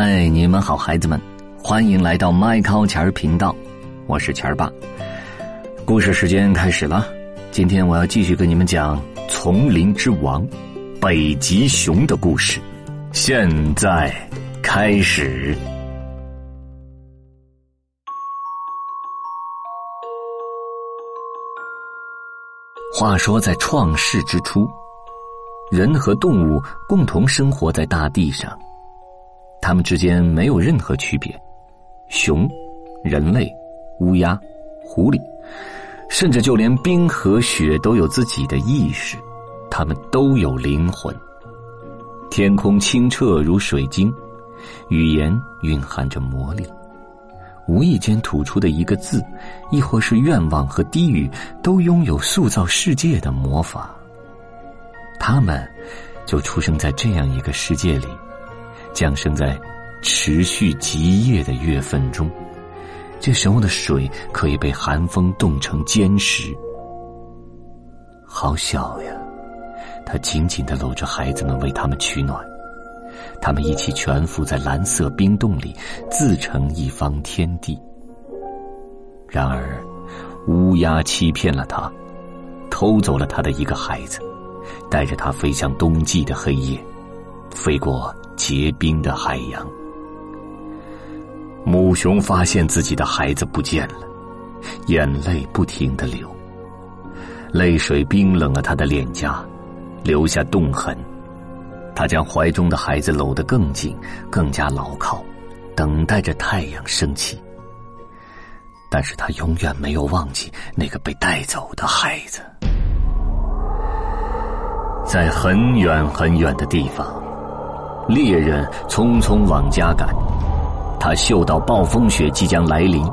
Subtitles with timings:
[0.00, 1.20] 嗨，你们好，孩子们，
[1.60, 3.52] 欢迎来到麦考钱儿频道，
[4.06, 4.70] 我是钱儿爸。
[5.84, 7.04] 故事时间开始了，
[7.50, 10.46] 今天我要继续跟你们讲丛林之王
[11.00, 12.60] 北极熊的故事。
[13.10, 14.14] 现在
[14.62, 15.52] 开始。
[22.96, 24.70] 话说，在创世之初，
[25.72, 28.56] 人和动物共同生活在大地上。
[29.60, 31.34] 它们之间没有任何区别，
[32.08, 32.48] 熊、
[33.02, 33.52] 人类、
[34.00, 34.38] 乌鸦、
[34.82, 35.20] 狐狸，
[36.08, 39.16] 甚至就连冰和雪都有自己的意识，
[39.70, 41.14] 它们都有灵魂。
[42.30, 44.12] 天空清澈如水晶，
[44.88, 46.66] 语言蕴含着魔力，
[47.66, 49.22] 无意间吐出的一个字，
[49.70, 51.28] 亦或是愿望和低语，
[51.62, 53.94] 都拥有塑造世界的魔法。
[55.18, 55.68] 他们
[56.24, 58.06] 就出生在这样一个世界里。
[58.92, 59.58] 降生在
[60.02, 62.30] 持续极夜的月份中，
[63.20, 66.56] 这时候的水可以被寒风冻成坚石。
[68.24, 69.12] 好小呀，
[70.04, 72.38] 他紧紧的搂着孩子们，为他们取暖。
[73.40, 75.74] 他们一起蜷伏在蓝色冰洞里，
[76.10, 77.78] 自成一方天地。
[79.28, 79.82] 然而，
[80.46, 81.90] 乌鸦欺骗了他，
[82.70, 84.20] 偷走了他的一个孩子，
[84.90, 86.78] 带着他飞向冬季的黑夜，
[87.50, 88.14] 飞过。
[88.38, 89.68] 结冰的海洋，
[91.64, 94.06] 母熊发现自己的孩子不见了，
[94.86, 96.34] 眼泪不停的流，
[97.52, 99.44] 泪水冰冷了他的脸颊，
[100.04, 100.96] 留下冻痕。
[101.96, 103.98] 他将怀中的孩子搂得更紧，
[104.30, 105.20] 更加牢靠，
[105.74, 107.36] 等待着太阳升起。
[108.88, 112.40] 但是他永远没有忘记那个被带走的孩子，
[115.04, 117.20] 在很远很远的地方。
[118.08, 120.08] 猎人匆匆往家赶，
[120.98, 123.04] 他嗅到暴风雪即将来临，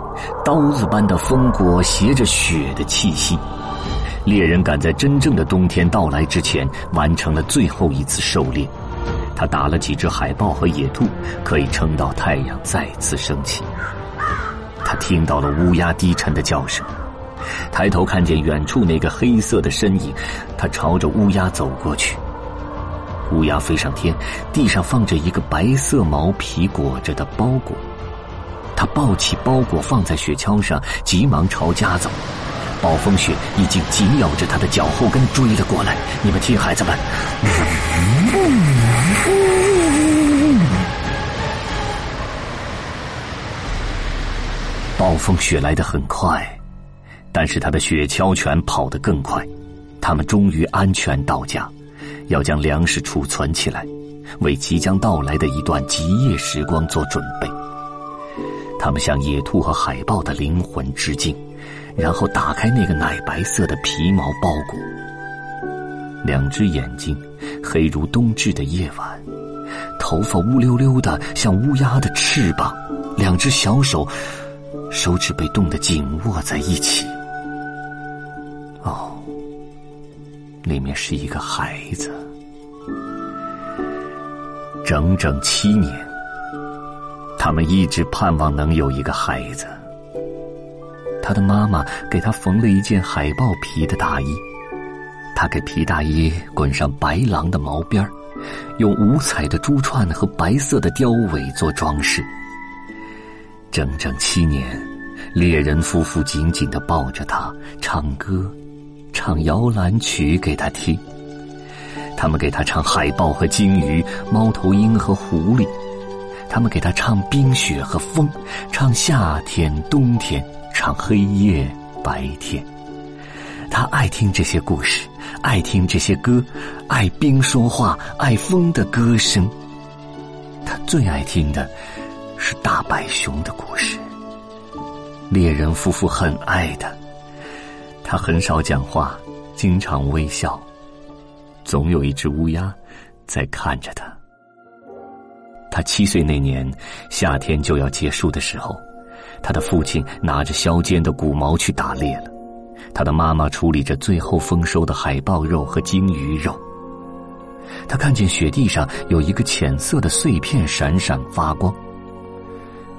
[0.46, 3.38] 刀子般的风裹挟着雪的气息。
[4.24, 8.66] 猎人赶在真正的冬天到来之前，完成了最后一次狩猎。
[9.36, 11.04] 他打了几只海豹和野兔，
[11.44, 13.64] 可以撑到太阳再次升起。
[14.86, 16.86] 他听到了乌鸦低沉的叫声，
[17.70, 20.14] 抬头看见远处那个黑色的身影，
[20.58, 22.16] 他朝着乌鸦走过去。
[23.32, 24.14] 乌鸦飞上天，
[24.54, 27.76] 地上放着一个白色毛皮裹着的包裹。
[28.76, 32.10] 他抱起包裹放在雪橇上，急忙朝家走。
[32.82, 35.96] 暴风雪已经紧咬着他的脚后跟追了过来。
[36.22, 36.98] 你们听，孩子们，
[44.98, 46.46] 暴风雪来得很快，
[47.32, 49.44] 但是他的雪橇犬跑得更快。
[50.02, 51.68] 他们终于安全到家。
[52.28, 53.86] 要将粮食储存起来，
[54.40, 57.48] 为即将到来的一段极夜时光做准备。
[58.80, 61.36] 他们向野兔和海豹的灵魂致敬，
[61.96, 64.80] 然后打开那个奶白色的皮毛包裹。
[66.24, 67.16] 两只眼睛
[67.64, 69.20] 黑如冬至的夜晚，
[70.00, 72.76] 头发乌溜溜的像乌鸦的翅膀，
[73.16, 74.08] 两只小手
[74.92, 77.06] 手指被冻得紧握在一起。
[78.84, 79.15] 哦。
[80.66, 82.12] 里面是一个孩子，
[84.84, 85.94] 整整七年，
[87.38, 89.68] 他们一直盼望能有一个孩子。
[91.22, 94.26] 他的妈妈给他缝了一件海豹皮的大衣，
[95.36, 98.04] 他给皮大衣滚上白狼的毛边
[98.80, 102.26] 用五彩的珠串和白色的貂尾做装饰。
[103.70, 104.82] 整整七年，
[105.32, 108.52] 猎人夫妇紧紧的抱着他，唱歌。
[109.16, 111.00] 唱摇篮曲给他听，
[112.18, 115.66] 他们给他唱海豹和鲸鱼、猫头鹰和狐狸，
[116.50, 118.30] 他们给他唱冰雪和风，
[118.74, 121.66] 唱夏天、冬天，唱黑夜、
[122.04, 122.64] 白天。
[123.72, 125.08] 他爱听这些故事，
[125.42, 126.44] 爱听这些歌，
[126.88, 129.50] 爱冰说话，爱风的歌声。
[130.66, 131.68] 他最爱听的
[132.38, 133.98] 是大白熊的故事。
[135.30, 136.92] 猎人夫妇很爱他。
[138.08, 139.18] 他很少讲话，
[139.56, 140.62] 经常微笑，
[141.64, 142.74] 总有一只乌鸦
[143.26, 144.06] 在看着他。
[145.72, 146.72] 他七岁那年，
[147.10, 148.80] 夏天就要结束的时候，
[149.42, 152.30] 他的父亲拿着削尖的骨矛去打猎了，
[152.94, 156.58] 他的妈妈处理着最后丰收的海豹肉和鲸鱼肉。
[157.88, 161.74] 他看见雪地上有一个浅色的碎片闪闪发光，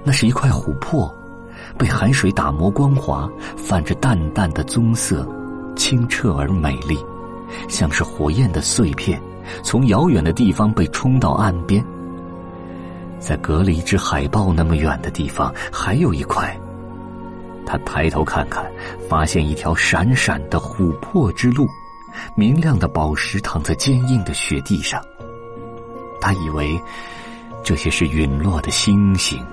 [0.03, 1.11] 那是一块琥珀。
[1.77, 5.27] 被海水打磨光滑，泛着淡淡的棕色，
[5.77, 6.99] 清澈而美丽，
[7.69, 9.21] 像是火焰的碎片，
[9.63, 11.85] 从遥远的地方被冲到岸边。
[13.19, 16.59] 在隔了一只海豹那么远的地方，还有一块。
[17.65, 18.65] 他抬头看看，
[19.09, 21.67] 发现一条闪闪的琥珀之路，
[22.37, 25.03] 明亮的宝石躺在坚硬的雪地上。
[26.21, 26.81] 他以为
[27.65, 29.45] 这些是陨落的星星。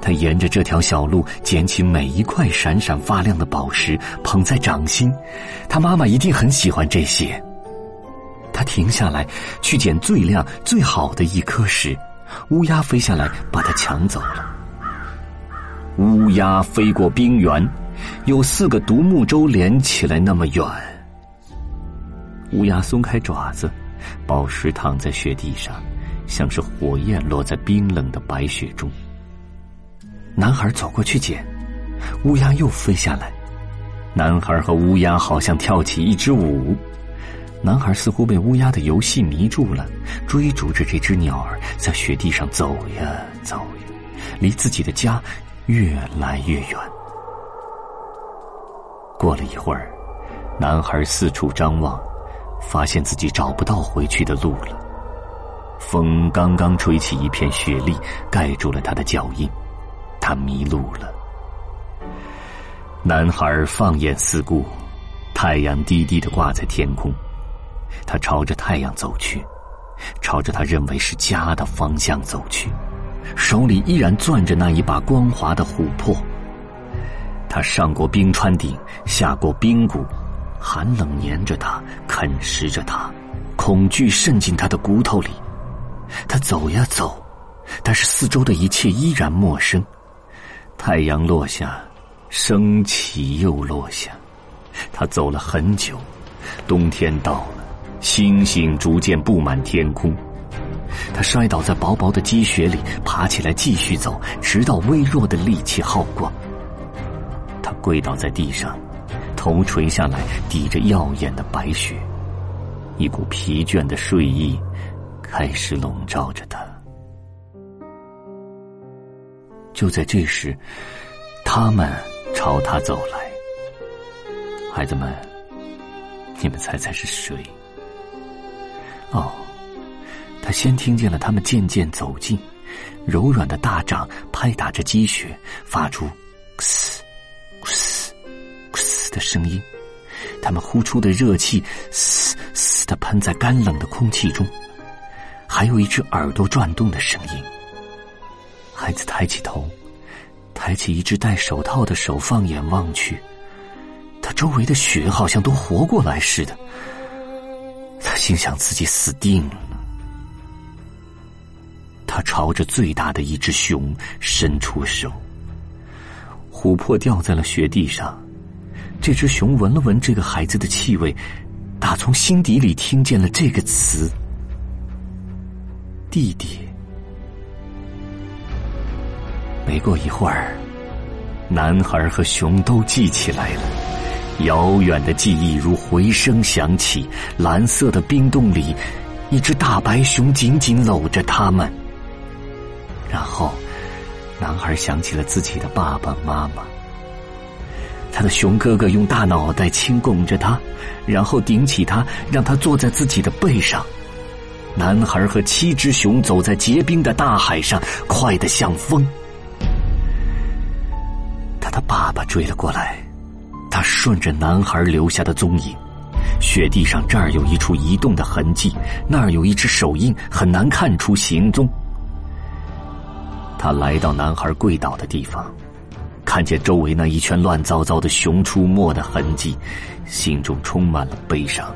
[0.00, 5.12] 他沿着这条小路捡起每一块闪闪发亮的宝石，捧在掌心。
[5.68, 7.42] 他妈妈一定很喜欢这些。
[8.52, 9.26] 他停下来，
[9.62, 11.96] 去捡最亮、最好的一颗石。
[12.50, 14.46] 乌鸦飞下来，把它抢走了。
[15.96, 17.68] 乌鸦飞过冰原，
[18.24, 20.64] 有四个独木舟连起来那么远。
[22.52, 23.70] 乌鸦松开爪子，
[24.26, 25.74] 宝石躺在雪地上，
[26.26, 28.90] 像是火焰落在冰冷的白雪中。
[30.34, 31.44] 男孩走过去捡，
[32.24, 33.32] 乌鸦又飞下来。
[34.14, 36.76] 男孩和乌鸦好像跳起一支舞。
[37.62, 39.86] 男孩似乎被乌鸦的游戏迷住了，
[40.26, 43.12] 追逐着这只鸟儿在雪地上走呀
[43.42, 43.94] 走呀，
[44.38, 45.22] 离自己的家。
[45.66, 46.76] 越来越远。
[49.16, 49.88] 过了一会儿，
[50.58, 52.00] 男孩四处张望，
[52.60, 54.76] 发现自己找不到回去的路了。
[55.78, 57.96] 风刚刚吹起一片雪粒，
[58.32, 59.48] 盖住了他的脚印，
[60.20, 61.12] 他迷路了。
[63.02, 64.64] 男孩放眼四顾，
[65.34, 67.12] 太阳低低的挂在天空，
[68.06, 69.42] 他朝着太阳走去，
[70.20, 72.70] 朝着他认为是家的方向走去。
[73.36, 76.14] 手里依然攥着那一把光滑的琥珀。
[77.48, 78.76] 他上过冰川顶，
[79.06, 80.04] 下过冰谷，
[80.60, 83.10] 寒冷粘着他，啃食着他，
[83.56, 85.30] 恐惧渗进他的骨头里。
[86.28, 87.22] 他走呀走，
[87.82, 89.84] 但是四周的一切依然陌生。
[90.82, 91.78] 太阳落下，
[92.30, 94.12] 升起又落下。
[94.90, 95.98] 他走了很久，
[96.66, 97.64] 冬天到了，
[98.00, 100.16] 星星逐渐布满天空。
[101.12, 106.32] 他摔倒在薄薄的积雪里，爬起来继续走，直到微弱的力气耗光。
[107.62, 108.74] 他跪倒在地上，
[109.36, 110.18] 头垂下来，
[110.48, 111.94] 抵着耀眼的白雪，
[112.96, 114.58] 一股疲倦的睡意
[115.20, 116.58] 开始笼罩着他。
[119.80, 120.54] 就在这时，
[121.42, 121.90] 他们
[122.34, 123.18] 朝他走来。
[124.74, 125.10] 孩子们，
[126.42, 127.34] 你们猜猜是谁？
[129.10, 129.32] 哦。
[130.42, 132.38] 他先听见了他们渐渐走近，
[133.06, 135.34] 柔软的大掌拍打着积雪，
[135.64, 136.06] 发出
[136.60, 137.02] “嘶、
[137.64, 138.12] 嘶、
[138.74, 139.58] 嘶”的声音。
[140.42, 144.46] 他们呼出的热气“嘶嘶”的喷在干冷的空气中，
[145.48, 147.42] 还有一只耳朵转动的声音。
[148.82, 149.68] 孩子抬起头，
[150.54, 153.18] 抬起一只戴手套的手，放眼望去，
[154.22, 156.56] 他周围的雪好像都活过来似的。
[158.02, 159.56] 他心想自己死定了。
[162.06, 165.12] 他朝着最大的一只熊伸出手，
[166.50, 168.18] 琥珀掉在了雪地上。
[168.98, 171.14] 这只熊闻了闻这个孩子的气味，
[171.78, 174.10] 打从心底里听见了这个词
[176.10, 176.60] ：“弟弟。”
[179.66, 180.56] 没过一会儿，
[181.48, 183.62] 男孩和熊都记起来了，
[184.44, 187.08] 遥远的记忆如回声响起。
[187.36, 188.74] 蓝色的冰洞里，
[189.30, 191.70] 一只大白熊紧紧搂着他们。
[193.10, 193.52] 然后，
[194.40, 196.62] 男孩想起了自己的爸爸妈妈。
[198.12, 200.58] 他的熊哥哥用大脑袋轻拱着他，
[201.06, 203.86] 然后顶起他，让他坐在自己的背上。
[204.74, 209.06] 男孩和七只熊走在结冰的大海上，快得像风。
[211.70, 212.98] 他爸爸追了过来，
[213.70, 215.74] 他顺着男孩留下的踪影，
[216.40, 218.74] 雪地上这儿有一处移动的痕迹，
[219.08, 221.68] 那儿有一只手印，很难看出行踪。
[223.58, 225.50] 他来到男孩跪倒的地方，
[226.24, 229.56] 看见周围那一圈乱糟糟的熊出没的痕迹，
[230.06, 231.72] 心中充满了悲伤。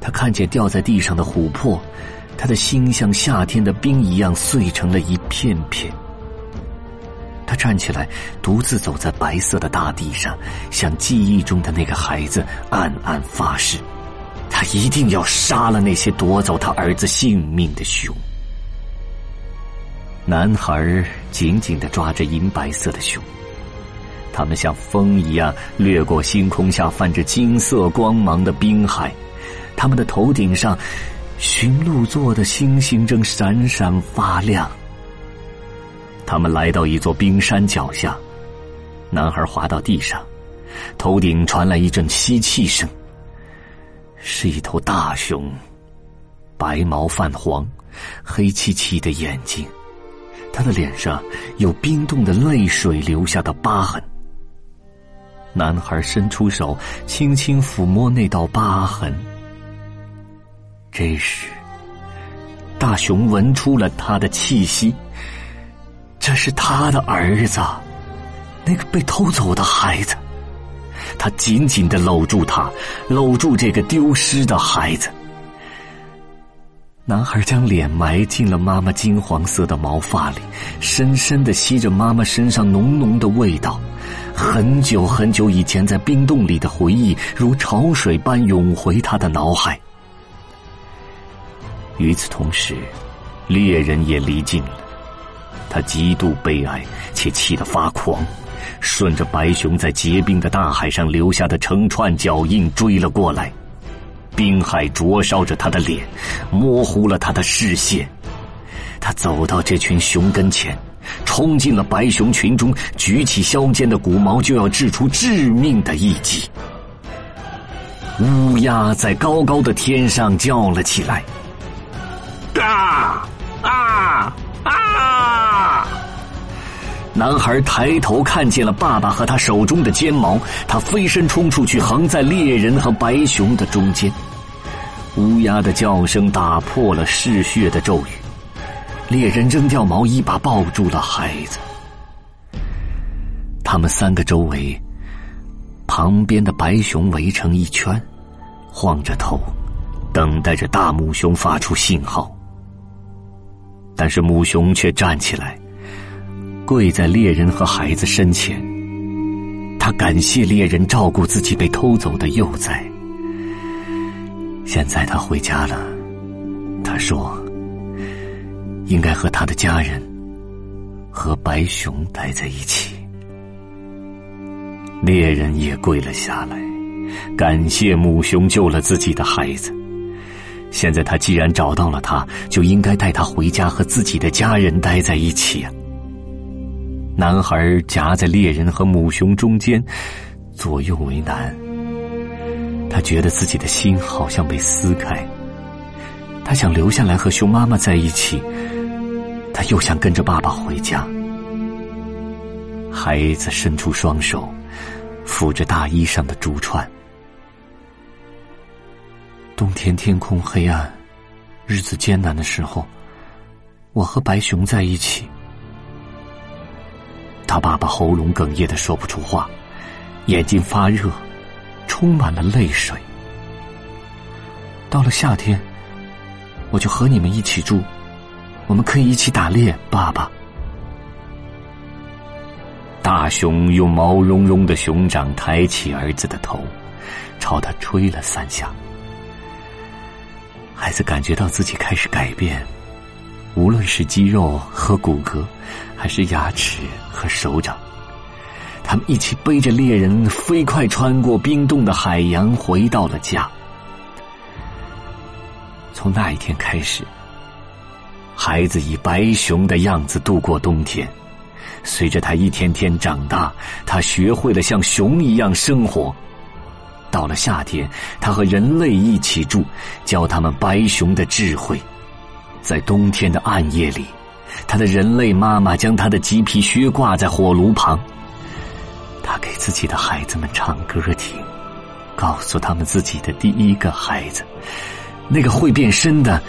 [0.00, 1.80] 他看见掉在地上的琥珀，
[2.36, 5.92] 他的心像夏天的冰一样碎成了一片片。
[7.52, 8.08] 他站起来，
[8.40, 10.34] 独自走在白色的大地上，
[10.70, 13.76] 向记忆中的那个孩子暗暗发誓：
[14.48, 18.16] 他一定要杀了那些夺走他儿子性命的熊。
[20.24, 23.22] 男孩紧紧的抓着银白色的熊，
[24.32, 29.12] 他们像风一样掠过星空下泛着金色光芒的冰海，
[29.76, 30.78] 他们的头顶上，
[31.36, 34.70] 驯鹿座的星星正闪闪发亮。
[36.32, 38.16] 他们来到一座冰山脚下，
[39.10, 40.24] 男孩滑到地上，
[40.96, 42.88] 头顶传来一阵吸气声，
[44.16, 45.52] 是一头大熊。
[46.56, 47.68] 白毛泛黄，
[48.24, 49.66] 黑漆漆的眼睛，
[50.54, 51.22] 他的脸上
[51.58, 54.02] 有冰冻的泪水留下的疤痕。
[55.52, 56.74] 男孩伸出手，
[57.06, 59.14] 轻轻抚摸那道疤痕。
[60.90, 61.48] 这时，
[62.78, 64.94] 大熊闻出了他的气息，
[66.22, 67.60] 这是他的儿子，
[68.64, 70.14] 那个被偷走的孩子。
[71.18, 72.70] 他紧紧的搂住他，
[73.08, 75.10] 搂住这个丢失的孩子。
[77.04, 80.36] 男孩将脸埋进了妈妈金黄色的毛发里，
[80.78, 83.80] 深深的吸着妈妈身上浓浓的味道。
[84.32, 89.78] 很久很久以前，在冰洞里的回忆如潮水般涌回他的脑海。
[91.98, 92.76] 与此同时，
[93.48, 94.78] 猎人也离近了，
[95.72, 98.22] 他极度悲哀且气得发狂。
[98.80, 103.50] 顺着白熊在结冰的大海上留下的成串脚印追了过来，
[104.36, 106.04] 冰海灼烧着他的脸，
[106.50, 108.08] 模糊了他的视线。
[109.00, 110.76] 他走到这群熊跟前，
[111.24, 116.48] 冲进了白熊群中，举起削尖的骨矛就要掷出致命的一击。
[118.20, 121.22] 乌鸦在高高的天上叫了起来
[122.60, 122.91] ：“啊
[127.14, 134.10] 男孩抬头看见了爸爸和他手中的尖矛，他飞身冲出去，横在猎人和白熊的中间。
[135.16, 138.10] 乌鸦的叫声打破了嗜血的咒语。
[139.10, 141.58] 猎人扔掉毛衣，把抱住了孩子。
[143.62, 144.80] 他们三个周围，
[145.86, 148.00] 旁边的白熊围成一圈，
[148.70, 149.38] 晃着头，
[150.14, 152.34] 等待着大母熊发出信号。
[153.94, 155.58] 但是母熊却站起来。
[156.64, 158.62] 跪在猎人和孩子身前，
[159.78, 162.84] 他感谢猎人照顾自己被偷走的幼崽。
[164.64, 165.84] 现在他回家了，
[166.84, 167.36] 他说
[168.86, 170.00] ：“应该和他的家人
[171.10, 172.94] 和白熊待在一起。”
[175.02, 176.56] 猎人也跪了下来，
[177.36, 179.74] 感谢母熊救了自己的孩子。
[180.70, 185.72] 现在他既然找到了他，就应该带他回家和自己的家人待在一起啊。
[187.14, 189.82] 男孩夹在猎人和母熊中间，
[190.56, 191.54] 左右为难。
[192.90, 195.26] 他觉得自己的心好像被撕开。
[196.44, 198.42] 他想留下来和熊妈妈在一起，
[199.54, 201.06] 他又想跟着爸爸回家。
[202.90, 204.52] 孩子伸出双手，
[205.26, 206.86] 抚着大衣上的珠串。
[209.54, 210.92] 冬天天空黑暗，
[211.66, 212.84] 日子艰难的时候，
[213.92, 215.28] 我和白熊在一起。
[217.52, 219.46] 他爸爸喉咙哽咽的说不出话，
[220.24, 221.10] 眼睛发热，
[221.86, 222.96] 充满了泪水。
[224.88, 225.60] 到了夏天，
[226.70, 227.82] 我就和你们一起住，
[228.68, 229.76] 我们可以一起打猎。
[229.90, 230.30] 爸爸，
[233.02, 236.58] 大熊用毛茸茸的熊掌抬起儿子的头，
[237.38, 238.72] 朝他吹了三下。
[240.74, 242.64] 孩子感觉到自己开始改变。
[243.54, 245.44] 无论是肌肉和骨骼，
[246.02, 246.80] 还是牙齿
[247.12, 247.78] 和手掌，
[248.82, 253.48] 他们一起背着猎人飞快穿过冰冻的海洋，回到了家。
[255.94, 257.04] 从那一天开始，
[258.34, 261.08] 孩子以白熊的样子度过冬天。
[261.84, 263.52] 随着他一天天长大，
[263.86, 266.12] 他学会了像熊一样生活。
[267.12, 267.88] 到了夏天，
[268.20, 269.64] 他和人类一起住，
[270.04, 271.80] 教他们白熊的智慧。
[272.60, 274.04] 在冬天的暗夜里，
[274.66, 277.98] 他的人类妈妈将他的鸡皮靴挂在火炉旁。
[279.22, 281.36] 他给自己的孩子们唱歌听，
[282.16, 284.44] 告诉他们自己的第一个孩子，
[285.28, 286.42] 那个会变身的、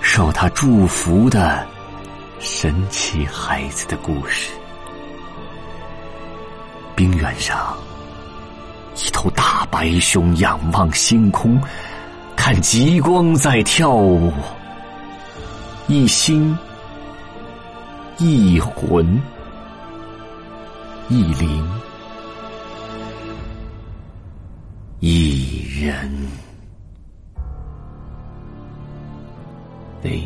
[0.00, 1.64] 受他祝福的
[2.40, 4.50] 神奇孩子的故事。
[6.94, 7.74] 冰原上，
[8.96, 11.58] 一头大白熊仰望星空，
[12.36, 14.32] 看极光在跳舞。
[15.86, 16.56] 一心，
[18.24, 19.20] 一魂，
[21.08, 21.66] 一灵，
[25.00, 26.08] 一人。
[30.04, 30.22] 哎。